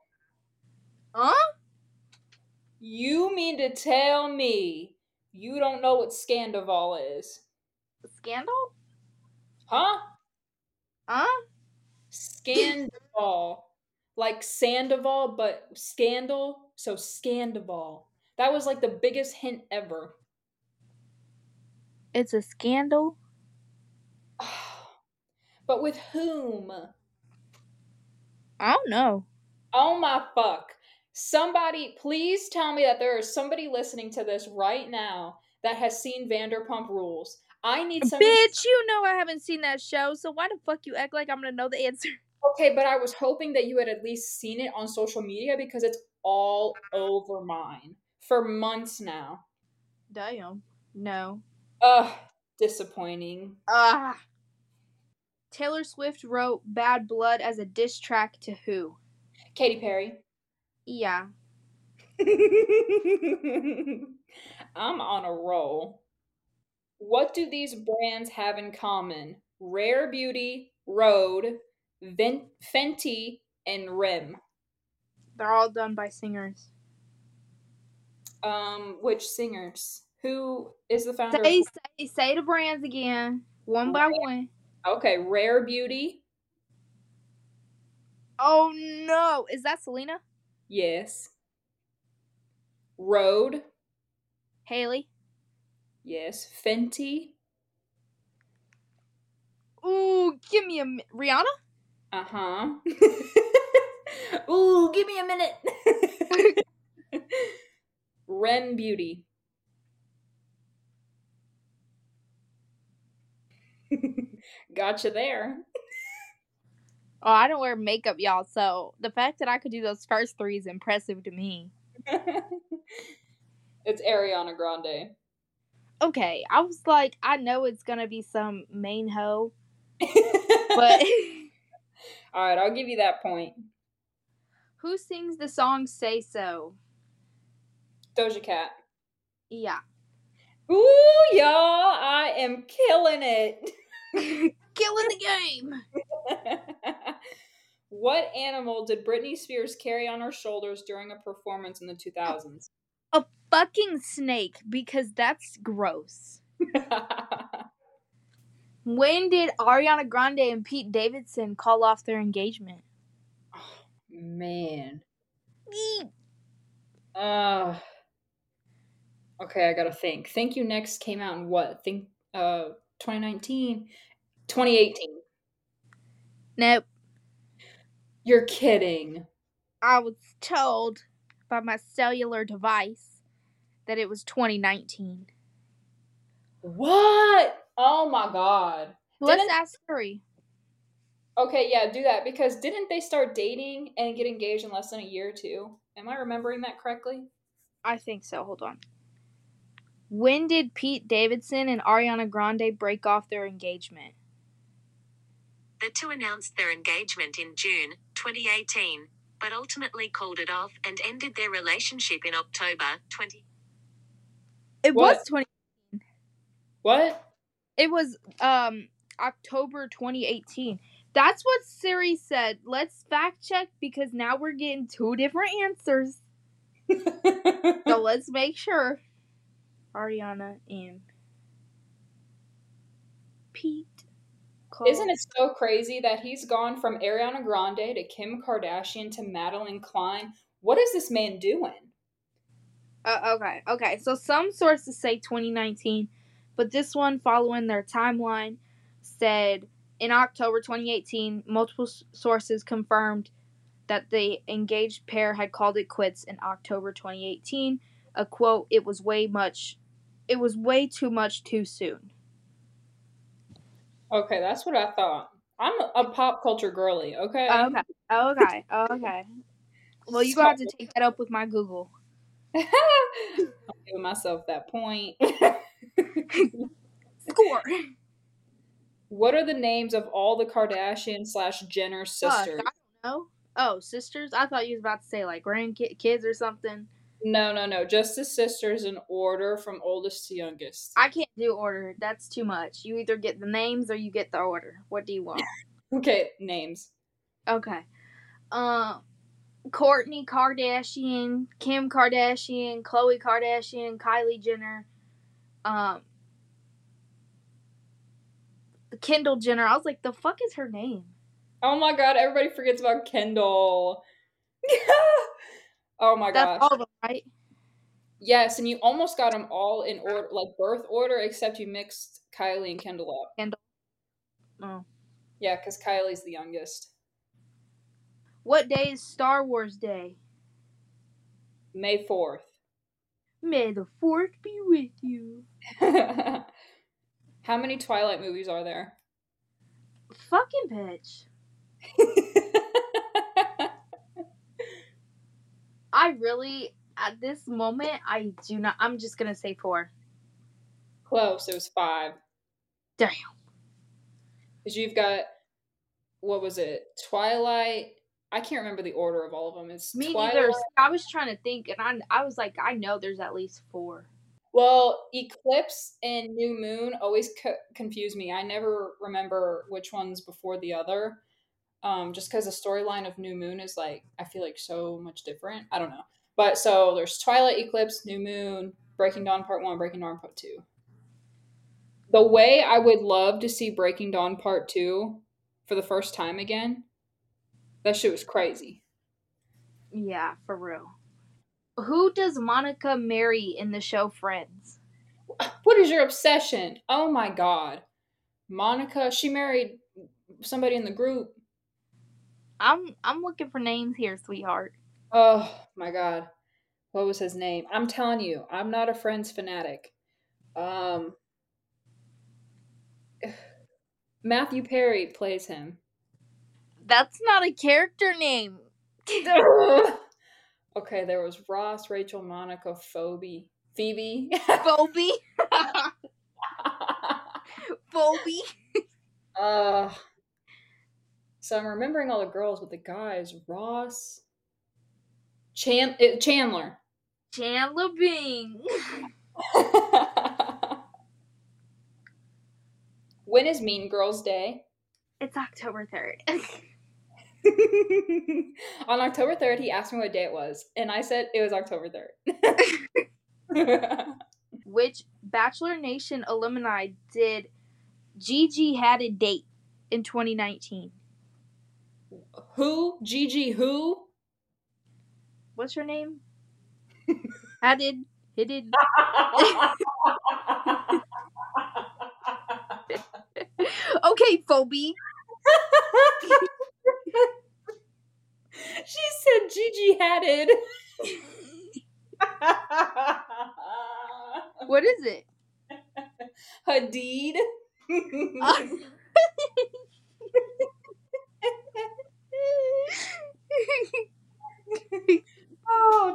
[1.13, 1.53] huh?
[2.81, 4.97] You mean to tell me
[5.31, 7.43] you don't know what Scandoval is?
[8.05, 8.73] Scandal?
[9.67, 10.17] Huh?
[11.07, 11.41] Huh?
[12.11, 13.63] Scandoval.
[14.15, 16.71] like Sandoval, but scandal.
[16.75, 18.05] So Scandoval.
[18.37, 20.15] That was like the biggest hint ever.
[22.13, 23.17] It's a scandal?
[25.65, 26.71] but with whom?
[28.59, 29.25] I don't know.
[29.73, 30.71] Oh my fuck.
[31.13, 36.01] Somebody, please tell me that there is somebody listening to this right now that has
[36.01, 37.37] seen Vanderpump Rules.
[37.63, 38.31] I need somebody.
[38.31, 41.29] Bitch, you know I haven't seen that show, so why the fuck you act like
[41.29, 42.09] I'm gonna know the answer?
[42.53, 45.55] Okay, but I was hoping that you had at least seen it on social media
[45.57, 49.41] because it's all over mine for months now.
[50.11, 50.61] Damn.
[50.95, 51.41] No.
[51.81, 52.09] Ugh,
[52.57, 53.57] disappointing.
[53.67, 54.17] Ah.
[55.51, 58.95] Taylor Swift wrote Bad Blood as a diss track to who?
[59.55, 60.19] Katy Perry.
[60.85, 61.25] Yeah.
[64.75, 66.01] I'm on a roll.
[66.99, 69.35] What do these brands have in common?
[69.59, 71.57] Rare Beauty, Rhode,
[72.01, 74.37] Ven- Fenty, and Rim.
[75.37, 76.69] They're all done by singers.
[78.43, 80.03] Um, which singers?
[80.21, 81.41] Who is the founder?
[81.43, 81.65] Say of-
[81.99, 84.49] say say the brands again, one by one.
[84.89, 86.21] Okay, Rare Beauty.
[88.39, 90.19] Oh no, is that Selena?
[90.67, 91.29] Yes.
[92.97, 93.61] Rhode.
[94.63, 95.07] Haley?
[96.03, 96.47] Yes.
[96.65, 97.29] Fenty.
[99.85, 101.43] Ooh, give me a mi- Rihanna.
[102.11, 102.69] Uh huh.
[104.51, 105.53] Ooh, give me a minute.
[108.27, 109.23] Ren Beauty.
[114.75, 115.57] gotcha there.
[117.21, 118.45] Oh, I don't wear makeup, y'all.
[118.45, 121.69] So the fact that I could do those first three is impressive to me.
[123.85, 125.11] it's Ariana Grande.
[126.01, 129.51] Okay, I was like, I know it's gonna be some main hoe,
[129.99, 131.01] but
[132.33, 133.53] All right, I'll give you that point.
[134.77, 136.75] who sings the song "Say So"?
[138.15, 138.71] Doja Cat.
[139.49, 139.79] Yeah,
[140.71, 143.71] Ooh, y'all, I am killing it.
[144.75, 145.73] killing the game.
[147.89, 152.69] what animal did Britney Spears carry on her shoulders during a performance in the 2000s?
[153.13, 156.41] A fucking snake, because that's gross.
[158.85, 162.81] When did Ariana Grande and Pete Davidson call off their engagement?
[164.09, 165.01] Man.
[165.71, 166.07] Eek.
[167.13, 167.75] Uh,
[169.43, 170.29] okay, I gotta think.
[170.29, 171.83] Thank You Next came out in what?
[171.83, 173.87] Think uh 2019?
[174.47, 175.09] 2018.
[176.57, 176.85] Nope.
[178.23, 179.25] You're kidding.
[179.81, 181.05] I was told
[181.49, 183.21] by my cellular device
[183.85, 185.27] that it was 2019.
[186.61, 187.65] What?
[187.77, 188.95] Oh my god.
[189.21, 190.21] Let's Didn't- ask Siri.
[191.37, 194.99] Okay, yeah, do that because didn't they start dating and get engaged in less than
[194.99, 195.73] a year or two?
[195.95, 197.23] Am I remembering that correctly?
[197.85, 198.43] I think so.
[198.43, 198.77] Hold on.
[200.09, 204.15] When did Pete Davidson and Ariana Grande break off their engagement?
[205.79, 209.07] The two announced their engagement in June 2018,
[209.39, 213.45] but ultimately called it off and ended their relationship in October 20.
[214.83, 215.17] It What?
[215.17, 215.45] was 20
[216.81, 217.23] What?
[217.77, 220.79] It was um October 2018.
[221.13, 222.59] That's what Siri said.
[222.65, 226.21] Let's fact check because now we're getting two different answers.
[227.87, 228.99] So let's make sure.
[229.95, 231.01] Ariana and
[233.53, 233.87] Pete.
[234.87, 239.81] Isn't it so crazy that he's gone from Ariana Grande to Kim Kardashian to Madelyn
[239.81, 240.33] Cline?
[240.61, 241.73] What is this man doing?
[243.03, 243.97] Uh, okay, okay.
[243.97, 246.07] So some sources say 2019,
[246.55, 248.57] but this one, following their timeline,
[249.01, 249.67] said
[249.99, 251.43] in October 2018.
[251.47, 253.29] Multiple s- sources confirmed
[253.87, 257.79] that the engaged pair had called it quits in October 2018.
[258.15, 259.77] A quote: "It was way much,
[260.27, 262.11] it was way too much too soon."
[264.11, 265.29] Okay, that's what I thought.
[265.59, 267.49] I'm a, pop culture girly, okay?
[267.49, 269.25] Okay, okay, okay.
[270.07, 271.91] Well, you gonna have to take that up with my Google.
[272.55, 272.63] I'm
[273.85, 275.15] giving myself that point.
[277.29, 277.61] Score.
[279.09, 282.61] what are the names of all the Kardashian slash Jenner sisters?
[282.61, 283.27] I don't know.
[283.55, 284.31] Oh, sisters?
[284.33, 286.87] I thought you was about to say like grandkids or something.
[287.23, 287.83] No, no, no.
[287.83, 290.93] Just the sisters in order from oldest to youngest.
[290.95, 291.95] I can't do order.
[291.99, 292.79] That's too much.
[292.83, 294.75] You either get the names or you get the order.
[294.89, 295.41] What do you want?
[295.91, 296.91] Okay, names.
[297.47, 297.79] okay.
[298.51, 299.01] Um,
[299.69, 304.85] Kourtney Kardashian, Kim Kardashian, Khloe Kardashian, Kylie Jenner,
[305.65, 306.01] um,
[309.01, 309.65] Kendall Jenner.
[309.65, 311.05] I was like, the fuck is her name?
[311.63, 314.03] Oh my god, everybody forgets about Kendall.
[315.99, 316.59] oh my That's gosh.
[316.61, 317.23] all of them, right?
[318.19, 322.21] Yes, and you almost got them all in order, like birth order, except you mixed
[322.37, 323.31] Kylie and Kendall up.
[323.37, 323.59] Kendall.
[324.61, 324.83] Oh.
[325.39, 326.89] Yeah, because Kylie's the youngest.
[328.43, 330.17] What day is Star Wars Day?
[331.73, 332.39] May 4th.
[333.41, 335.43] May the fourth be with you.
[335.79, 338.93] How many Twilight movies are there?
[340.29, 341.23] Fucking bitch.
[345.91, 348.75] I really, at this moment, I do not.
[348.79, 349.91] I'm just gonna say four.
[351.03, 352.13] Close, it was five.
[352.97, 353.09] Damn.
[354.63, 355.21] Because you've got,
[356.21, 356.87] what was it?
[357.09, 357.93] Twilight.
[358.31, 359.71] I can't remember the order of all of them.
[359.71, 360.35] It's Me Twilight.
[360.35, 360.51] neither.
[360.77, 363.61] I was trying to think, and I, I was like, I know there's at least
[363.71, 364.05] four.
[364.53, 368.31] Well, Eclipse and New Moon always co- confuse me.
[368.31, 371.17] I never remember which one's before the other.
[371.81, 375.23] Um, just because the storyline of New Moon is like I feel like so much
[375.23, 375.65] different.
[375.71, 376.03] I don't know.
[376.35, 380.57] But so there's Twilight Eclipse, New Moon, Breaking Dawn Part One, Breaking Dawn Part Two.
[382.11, 385.21] The way I would love to see Breaking Dawn Part Two
[385.67, 386.83] for the first time again,
[387.83, 388.81] that shit was crazy.
[389.91, 390.85] Yeah, for real.
[391.77, 394.79] Who does Monica marry in the show Friends?
[395.63, 396.77] What is your obsession?
[396.89, 397.81] Oh my god.
[398.49, 399.77] Monica, she married
[400.41, 401.29] somebody in the group.
[402.59, 404.73] I'm I'm looking for names here, sweetheart.
[405.11, 406.27] Oh my god.
[406.91, 407.65] What was his name?
[407.71, 409.93] I'm telling you, I'm not a Friends fanatic.
[410.55, 411.13] Um
[414.23, 415.77] Matthew Perry plays him.
[416.85, 418.59] That's not a character name.
[420.75, 425.11] okay, there was Ross, Rachel, Monica, Phoebe, Phoebe, Phoebe,
[427.91, 428.41] Phoebe.
[429.39, 429.89] uh,
[431.39, 434.21] so I'm remembering all the girls, but the guys, Ross,
[435.55, 436.77] Chan- uh, Chandler.
[437.33, 438.61] Chandler Bing.
[443.25, 444.63] when is Mean Girls Day?
[445.21, 446.41] It's October 3rd.
[448.87, 451.53] On October 3rd, he asked me what day it was, and I said it was
[451.53, 454.05] October 3rd.
[454.65, 457.47] Which Bachelor Nation alumni did
[458.17, 459.45] Gigi had a date
[459.89, 460.91] in 2019?
[462.55, 462.99] Who?
[463.03, 464.05] Gigi who?
[465.55, 466.21] What's her name?
[467.63, 468.03] Hadid.
[468.37, 468.71] Hadid.
[474.11, 474.95] okay, Phoebe.
[478.85, 480.47] she said Gigi Hadid.
[484.67, 485.25] What is it?
[486.67, 487.35] Hadid.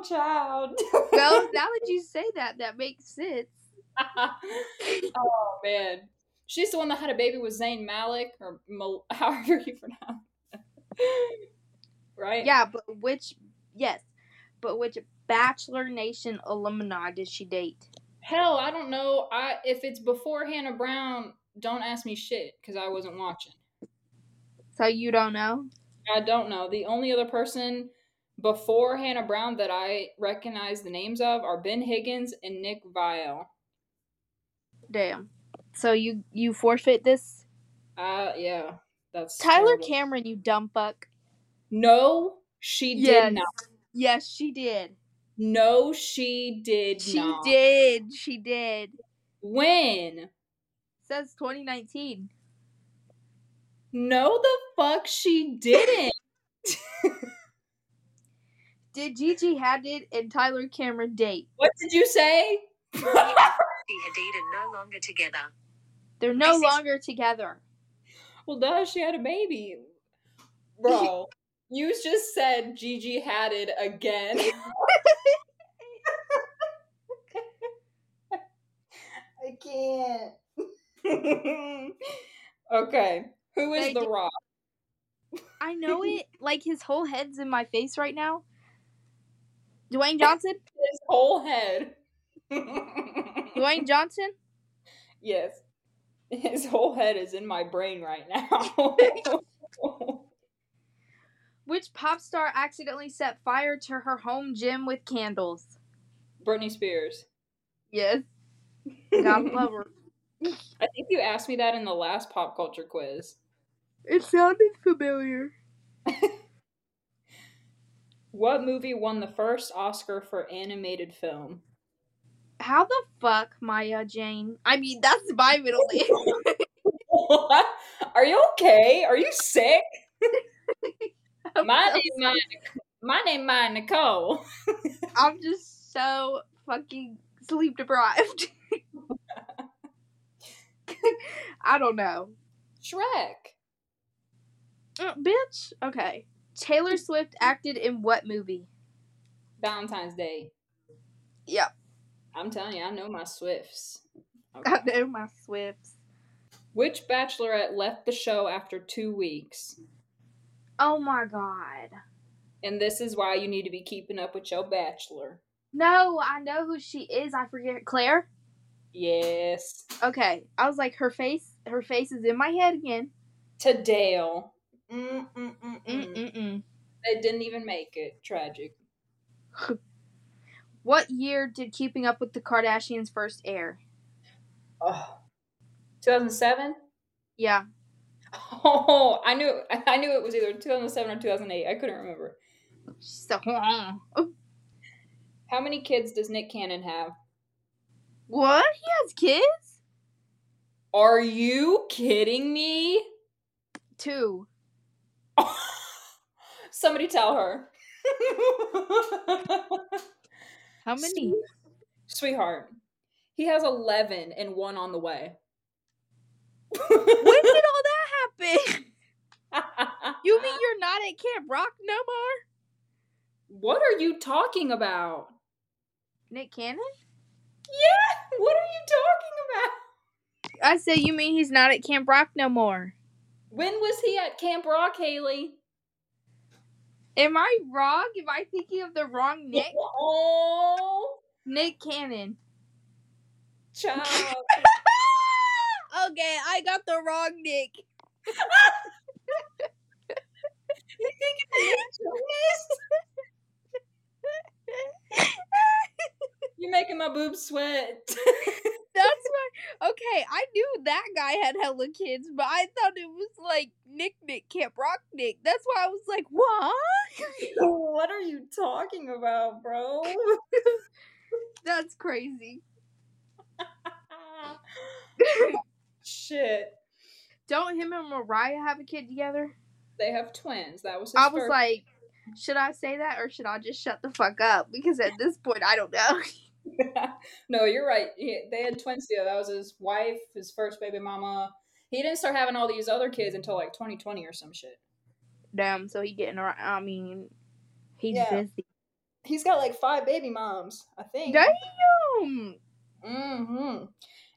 [0.05, 0.79] child.
[1.13, 3.49] well, now that you say that, that makes sense.
[4.17, 6.01] oh man,
[6.47, 10.23] she's the one that had a baby with Zayn Malik, or Mal- however you pronounce.
[10.99, 11.51] it.
[12.17, 12.45] right?
[12.45, 13.35] Yeah, but which?
[13.75, 14.01] Yes,
[14.61, 17.89] but which Bachelor Nation alumni did she date?
[18.21, 19.29] Hell, I don't know.
[19.31, 23.53] I if it's before Hannah Brown, don't ask me shit because I wasn't watching.
[24.77, 25.67] So you don't know?
[26.15, 26.69] I don't know.
[26.69, 27.91] The only other person
[28.41, 33.47] before Hannah Brown that I recognize the names of are Ben Higgins and Nick Viall.
[34.91, 35.31] Damn.
[35.73, 37.47] So you you forfeit this?
[37.97, 38.75] Uh, yeah,
[39.13, 39.87] that's Tyler terrible.
[39.87, 41.09] Cameron, you dumb fuck.
[41.71, 43.25] No, she Yes.
[43.27, 43.69] did not.
[43.93, 44.97] Yes, she did.
[45.37, 47.03] No, she did not.
[47.03, 47.45] She not.
[47.45, 48.13] did.
[48.13, 48.91] She did.
[49.41, 50.31] When?
[51.07, 52.31] Says 2019.
[53.93, 56.13] No, the fuck she didn't.
[58.95, 61.49] Did Gigi Hadid and Tyler Cameron date?
[61.57, 62.61] what did you say?
[63.87, 65.53] She Hadid are no longer together.
[66.19, 67.61] They're no longer together.
[68.47, 69.77] well, duh, she had a baby.
[70.81, 71.27] Bro,
[71.69, 74.39] you just said Gigi had it again.
[79.47, 80.33] I can't.
[82.73, 84.33] okay, who is They the did- rock?
[85.61, 86.25] I know it.
[86.41, 88.45] Like his whole head's in my face right now.
[89.93, 90.55] Dwayne Johnson?
[90.55, 91.95] His whole head.
[92.53, 94.31] Dwayne Johnson?
[95.23, 95.53] Yes.
[96.31, 98.97] His whole head is in my brain right now.
[101.67, 105.79] Which pop star accidentally set fire to her home gym with candles?
[106.47, 107.25] Britney Spears.
[107.91, 108.23] Yes.
[109.11, 109.87] Gotta love her.
[110.45, 113.37] I think you asked me that in the last pop culture quiz.
[114.05, 115.53] It sounded familiar.
[118.35, 121.63] What movie won the first Oscar for animated film?
[122.59, 124.59] How the fuck, Maya Jane?
[124.65, 126.03] I mean, that's my middle name.
[127.07, 127.65] What?
[128.17, 129.05] Are you okay?
[129.05, 129.85] Are you sick?
[131.65, 132.35] My I'm, name, my,
[133.03, 134.45] my name, my Nicole.
[135.17, 138.51] I'm just so fucking sleep deprived.
[141.63, 142.31] I don't know.
[142.83, 143.55] Shrek.
[144.99, 145.73] Uh, bitch.
[145.81, 146.27] Okay.
[146.57, 148.67] Taylor Swift acted in what movie?
[149.61, 150.53] Valentine's Day.
[151.47, 151.75] Yep.
[152.35, 154.01] I'm telling you, I know my Swifts.
[154.67, 155.95] I know my Swifts.
[156.73, 159.81] Which bachelorette left the show after two weeks?
[160.79, 161.91] Oh my god.
[162.65, 165.39] And this is why you need to be keeping up with your bachelor.
[165.73, 167.35] No, I know who she is.
[167.35, 167.85] I forget.
[167.85, 168.29] Claire?
[168.93, 169.85] Yes.
[170.03, 170.45] Okay.
[170.57, 173.11] I was like, her face, her face is in my head again.
[173.61, 174.54] To Dale.
[174.93, 176.63] Mm, mm, mm.
[177.05, 178.23] They didn't even make it.
[178.23, 178.77] Tragic.
[180.85, 183.79] What year did Keeping Up with the Kardashians first air?
[184.83, 185.19] Oh.
[186.03, 186.75] 2007?
[187.37, 187.65] Yeah.
[188.67, 191.67] Oh, I knew I knew it was either 2007 or 2008.
[191.69, 192.37] I couldn't remember.
[192.99, 193.39] She's so.
[195.47, 197.13] How many kids does Nick Cannon have?
[198.27, 198.65] What?
[198.75, 199.83] He has kids?
[200.93, 203.05] Are you kidding me?
[203.99, 204.49] Two.
[206.71, 207.69] Somebody tell her.
[210.85, 211.35] How many?
[212.07, 212.69] Sweetheart,
[213.35, 215.33] he has 11 and one on the way.
[216.71, 218.09] when did all that
[218.41, 218.85] happen?
[220.25, 222.55] You mean you're not at Camp Rock no more?
[223.61, 225.29] what are you talking about?
[226.31, 226.79] Nick Cannon?
[227.69, 229.37] Yeah, what are you talking
[230.61, 230.73] about?
[230.73, 232.95] I say you mean he's not at Camp Rock no more.
[233.55, 235.55] When was he at Camp Rock, Hailey?
[237.17, 238.09] Am I wrong?
[238.19, 239.73] Am I thinking of the wrong Nick?
[239.79, 242.37] Oh, Nick Cannon.
[243.73, 244.03] child.
[246.11, 247.71] okay, I got the wrong Nick.
[250.99, 252.01] you think it's
[256.65, 258.01] You're making my boobs sweat.
[258.95, 259.91] That's why.
[259.91, 264.15] Okay, I knew that guy had hella kids, but I thought it was like Nick
[264.27, 265.37] Nick Camp Rock Nick.
[265.45, 266.73] That's why I was like, what?
[267.93, 270.01] what are you talking about, bro?
[271.67, 272.63] That's crazy.
[276.03, 276.73] Shit.
[277.47, 279.55] Don't him and Mariah have a kid together?
[279.99, 280.81] They have twins.
[280.81, 281.85] That was his I was first- like,
[282.39, 284.69] should I say that or should I just shut the fuck up?
[284.73, 286.21] Because at this point, I don't know.
[287.49, 288.09] no, you're right.
[288.17, 289.31] He, they had twins together.
[289.31, 291.51] That was his wife, his first baby mama.
[291.91, 294.79] He didn't start having all these other kids until like 2020 or some shit.
[295.55, 296.57] Damn, so he getting around.
[296.61, 297.29] I mean,
[297.99, 298.31] he's Yeah.
[298.43, 298.65] busy.
[299.25, 301.35] He's got like five baby moms, I think.
[301.35, 302.57] Damn.
[303.07, 303.85] Mm-hmm.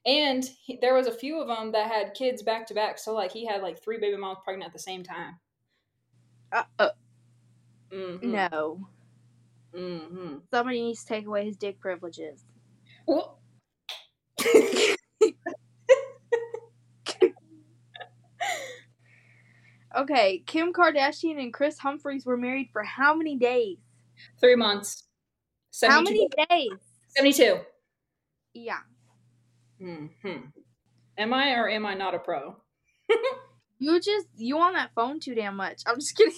[0.06, 2.98] And he, there was a few of them that had kids back to back.
[3.00, 5.40] So like he had like three baby moms pregnant at the same time.
[6.52, 6.90] Uh, uh,
[7.92, 8.32] Mm-hmm.
[8.34, 8.88] no.
[9.78, 10.38] Mm-hmm.
[10.52, 12.44] Somebody needs to take away his dick privileges.
[13.06, 13.40] Well,
[19.96, 23.78] Okay, Kim Kardashian and Kris Humphries were married for how many days?
[24.40, 25.08] three months.
[25.84, 26.72] How many days?
[27.10, 27.60] 72.
[28.54, 28.80] Yeah.
[29.82, 30.50] Mm-hmm.
[31.18, 32.58] Am I or am I not a pro?
[33.80, 35.84] You just you on that phone too damn much.
[35.86, 36.34] I'm just kidding.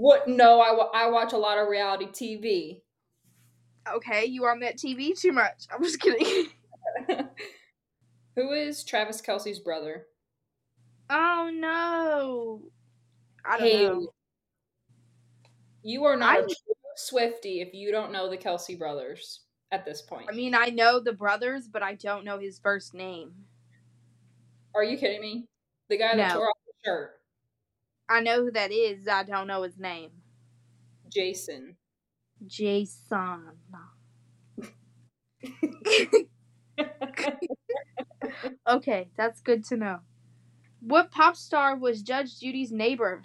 [0.00, 0.26] What?
[0.28, 2.80] No, I, I watch a lot of reality TV.
[3.96, 5.66] Okay, you on that TV too much.
[5.70, 6.46] I'm just kidding.
[8.36, 10.06] Who is Travis Kelce's brother?
[11.10, 12.62] Oh no.
[13.44, 13.88] I don't Hailey.
[14.04, 14.12] know.
[15.82, 16.54] You are not a I- true
[16.96, 20.28] Swiftie if you don't know the Kelsey brothers at this point.
[20.30, 23.32] I mean, I know the brothers, but I don't know his first name.
[24.74, 25.46] Are you kidding me?
[25.90, 26.34] The guy that No.
[26.40, 27.19] tore off the shirt,
[28.10, 29.08] I know who that is.
[29.08, 30.10] I don't know his name.
[31.08, 31.76] Jason.
[32.46, 33.44] Jason.
[38.68, 39.98] Okay, that's good to know.
[40.80, 43.22] What pop star was Judge Judy's neighbor?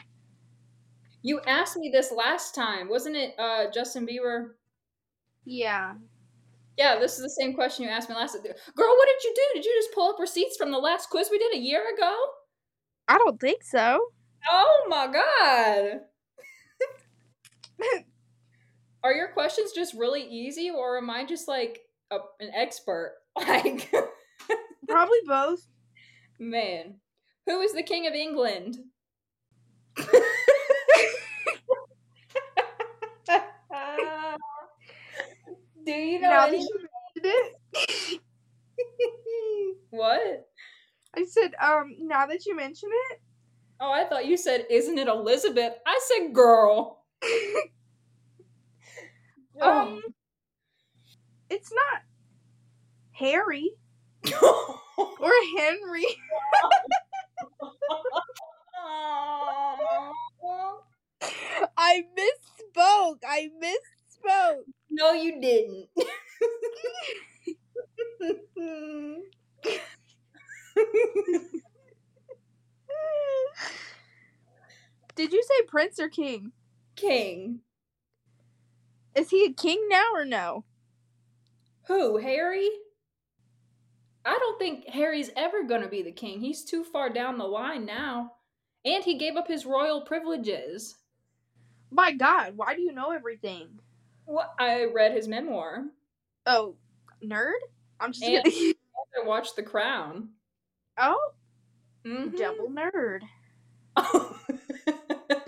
[1.26, 3.34] you asked me this last time, wasn't it?
[3.40, 4.50] Uh, Justin Bieber.
[5.44, 5.96] Yeah.
[6.78, 8.34] Yeah, this is the same question you asked me last.
[8.34, 9.42] Girl, what did you do?
[9.56, 12.16] Did you just pull up receipts from the last quiz we did a year ago?
[13.08, 14.00] I don't think so.
[14.50, 16.02] Oh my god.
[19.04, 21.82] Are your questions just really easy or am I just like
[22.12, 23.18] a, an expert?
[23.38, 23.92] Like
[24.88, 25.68] Probably both.
[26.40, 26.96] man,
[27.46, 28.78] who is the king of England?
[35.86, 36.68] Do you know now any-
[37.16, 37.56] it,
[39.90, 40.48] what?
[41.16, 43.20] I said, um, now that you mention it,
[43.80, 47.04] Oh, I thought you said, "Isn't it Elizabeth?" I said, "Girl."
[49.62, 50.02] um,
[51.50, 52.02] it's not
[53.14, 53.72] Harry
[54.42, 56.06] or Henry.
[61.78, 63.20] I misspoke.
[63.28, 64.64] I misspoke.
[64.90, 65.90] no, you didn't.
[75.16, 76.52] Did you say prince or king?
[76.96, 77.62] King.
[79.16, 80.66] Is he a king now or no?
[81.88, 82.18] Who?
[82.18, 82.70] Harry?
[84.26, 86.42] I don't think Harry's ever gonna be the king.
[86.42, 88.34] He's too far down the line now.
[88.84, 90.96] And he gave up his royal privileges.
[91.92, 93.80] My God, why do you know everything?
[94.26, 95.86] What I read his memoir.
[96.46, 96.76] Oh,
[97.24, 97.54] nerd.
[98.00, 98.74] I'm just And- kidding.
[99.24, 100.30] I watched The Crown.
[100.98, 101.32] Oh,
[102.04, 102.38] Mhm.
[102.38, 103.22] double nerd.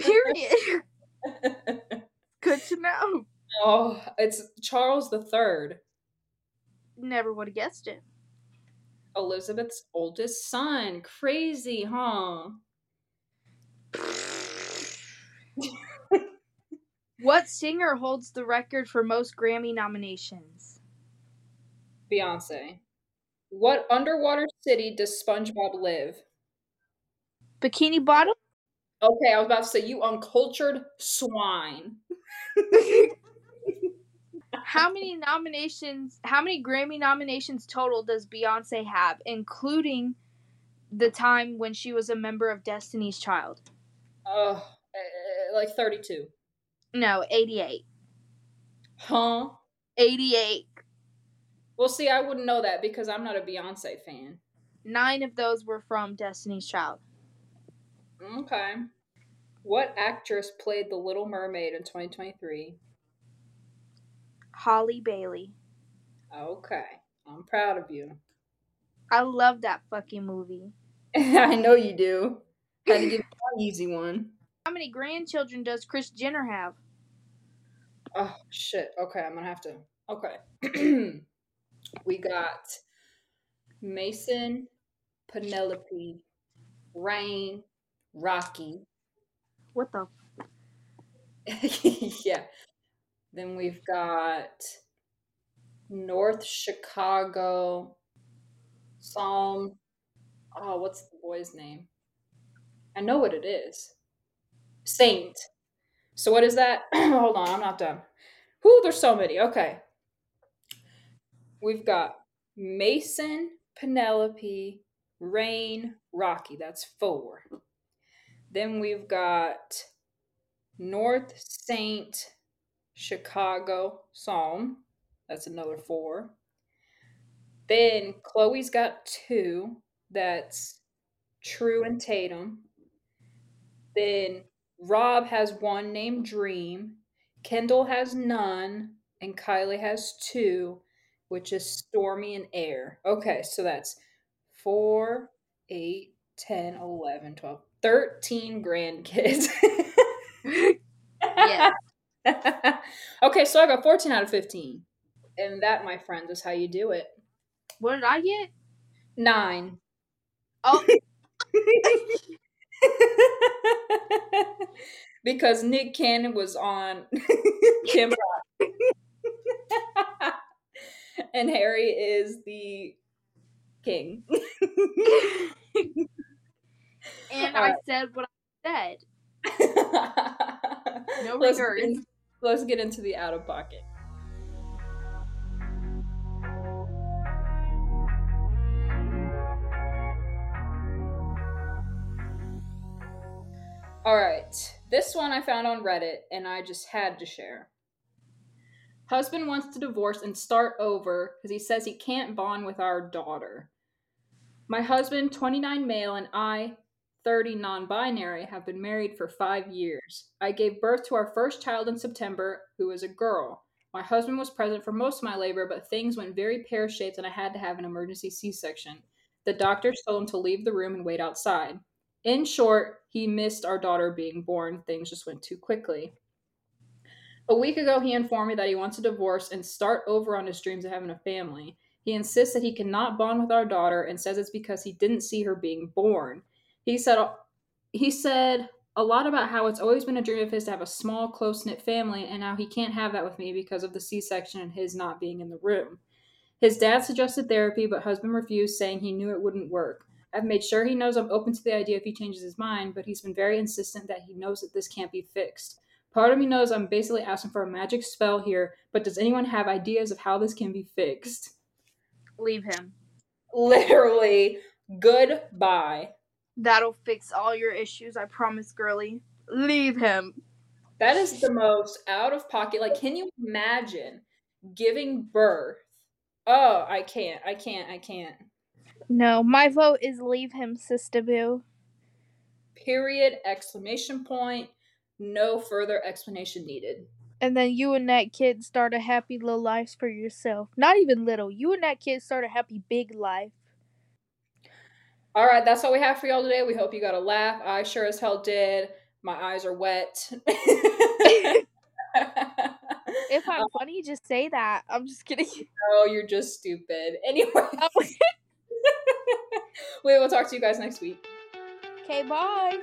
[0.08, 0.84] Period.
[2.42, 3.26] Good to know.
[3.64, 5.80] oh, it's Charles the Third,
[6.98, 8.02] Never would have guessed it.
[9.16, 11.02] Elizabeth's oldest son.
[11.02, 12.50] Crazy, huh?
[17.22, 20.80] What singer holds the record for most Grammy nominations?
[22.12, 22.78] Beyonce.
[23.50, 26.16] What underwater city does SpongeBob live?
[27.60, 28.36] Bikini Bottom?
[29.02, 31.98] Okay, I was about to say you uncultured swine.
[34.54, 40.16] How many nominations, how many Grammy nominations total does Beyonce have, including
[40.92, 43.62] the time when she was a member of Destiny's Child?
[44.26, 44.66] Oh,
[45.54, 46.28] like 32.
[46.94, 47.86] No, 88.
[48.98, 49.50] Huh?
[49.98, 50.66] 88.
[51.78, 54.40] Well, see, I wouldn't know that because I'm not a Beyonce fan.
[54.84, 57.00] Nine of those were from Destiny's Child.
[58.22, 58.74] Okay.
[59.64, 62.76] What actress played the Little Mermaid in 2023?
[64.52, 65.52] Halle Bailey.
[66.36, 66.86] Okay.
[67.28, 68.12] I'm proud of you.
[69.12, 70.72] I love that fucking movie.
[71.16, 72.38] I know you do.
[72.88, 74.30] Had to give you an easy one.
[74.66, 76.74] How many grandchildren does Kris Jenner have?
[78.16, 78.92] Oh, shit.
[79.02, 79.76] Okay, I'm gonna have to.
[80.10, 81.22] Okay.
[82.06, 82.68] we got
[83.82, 84.68] Mason,
[85.32, 86.20] Penelope,
[86.94, 87.64] Reign,
[88.18, 88.82] Rocky.
[89.74, 90.08] What the?
[92.26, 92.42] yeah.
[93.34, 94.50] Then we've got
[95.90, 97.96] North Chicago,
[99.00, 99.78] Psalm.
[100.60, 101.88] Oh, what's the boy's name?
[102.96, 103.94] I know what it is.
[104.84, 105.38] Saint.
[106.16, 106.84] So what is that?
[106.96, 108.00] Hold on, I'm not done.
[108.64, 109.40] Whoo, there's so many.
[109.40, 109.78] Okay.
[111.62, 112.16] We've got
[112.56, 114.82] Mason, Penelope,
[115.20, 116.58] Reign, Rocky.
[116.60, 117.42] That's four.
[118.58, 119.84] Then we've got
[120.80, 122.32] North Saint,
[122.96, 124.78] Chicago, Psalm.
[125.30, 126.32] That's another four.
[127.70, 129.78] Then Chloe's got two.
[130.10, 130.80] That's
[131.44, 132.64] True and Tatum.
[133.96, 134.42] Then
[134.80, 136.94] Rob has one named Dream.
[137.44, 138.96] Kendall has none.
[139.22, 140.82] And Kylie has two,
[141.28, 142.98] which is Stormi and Aire.
[143.06, 143.98] Okay, so that's
[144.64, 145.30] four,
[145.70, 149.48] eight, 10, 11, 12, 13 grandkids.
[151.38, 151.74] Yes.
[153.24, 154.82] okay, so I got 14 out of 15.
[155.38, 157.08] And that, my friends, is how you do it.
[157.80, 158.50] What did I get?
[159.16, 159.78] Nine.
[160.64, 160.84] Oh,
[165.24, 167.04] because Nick Cannon was on
[167.88, 168.70] Kim Rock.
[171.34, 172.96] and Harry is the
[173.84, 174.24] king.
[177.64, 178.28] I uh, said what
[178.66, 178.98] I said.
[181.24, 181.98] No let's, get regrets.
[181.98, 182.06] in-
[182.42, 183.82] let's get into the out of pocket.
[194.06, 194.56] All right,
[194.90, 197.68] this one I found on Reddit and I just had to share.
[199.10, 203.02] Husband wants to divorce and start over because he says he can't bond with our
[203.02, 203.70] daughter.
[204.70, 206.74] My husband, 29 male, and I,
[207.28, 210.30] 30 non binary, have been married for five years.
[210.40, 213.66] I gave birth to our first child in September, who is a girl.
[213.94, 217.18] My husband was present for most of my labor, but things went very pear shaped
[217.18, 219.00] and I had to have an emergency C section.
[219.46, 221.78] The doctors told him to leave the room and wait outside.
[222.24, 224.82] In short, he missed our daughter being born.
[224.88, 226.14] Things just went too quickly.
[227.50, 230.48] A week ago, he informed me that he wants a divorce and start over on
[230.48, 231.78] his dreams of having a family.
[232.06, 235.24] He insists that he cannot bond with our daughter and says it's because he didn't
[235.24, 236.42] see her being born.
[236.88, 237.20] He said
[237.92, 240.80] he said a lot about how it's always been a dream of his to have
[240.80, 243.92] a small, close knit family, and now he can't have that with me because of
[243.92, 246.00] the C section and his not being in the room.
[246.62, 250.06] His dad suggested therapy, but husband refused, saying he knew it wouldn't work.
[250.34, 252.96] I've made sure he knows I'm open to the idea if he changes his mind,
[252.96, 255.82] but he's been very insistent that he knows that this can't be fixed.
[256.14, 259.44] Part of me knows I'm basically asking for a magic spell here, but does anyone
[259.44, 261.50] have ideas of how this can be fixed?
[262.40, 262.94] Leave him.
[263.54, 264.60] Literally,
[265.02, 266.12] goodbye.
[266.58, 269.22] That'll fix all your issues, I promise, girly.
[269.48, 270.34] Leave him.
[271.00, 272.82] That is the most out of pocket.
[272.82, 274.22] Like, can you imagine
[274.74, 275.78] giving birth?
[276.48, 277.42] Oh, I can't.
[277.46, 277.90] I can't.
[277.90, 278.36] I can't.
[279.08, 281.62] No, my vote is leave him, Sister Boo.
[282.76, 283.38] Period.
[283.46, 284.70] Exclamation point.
[285.20, 287.06] No further explanation needed.
[287.40, 290.70] And then you and that kid start a happy little life for yourself.
[290.76, 291.52] Not even little.
[291.52, 293.52] You and that kid start a happy big life.
[295.38, 296.64] All right, that's all we have for y'all today.
[296.64, 297.62] We hope you got a laugh.
[297.64, 298.90] I sure as hell did.
[299.22, 300.34] My eyes are wet.
[300.48, 301.68] If
[303.48, 304.82] I'm um, funny, just say that.
[304.90, 305.46] I'm just kidding.
[305.94, 307.18] Oh, you're just stupid.
[307.28, 307.52] Anyway.
[307.54, 307.88] Oh.
[310.04, 311.24] we will talk to you guys next week.
[312.04, 312.80] Okay, bye.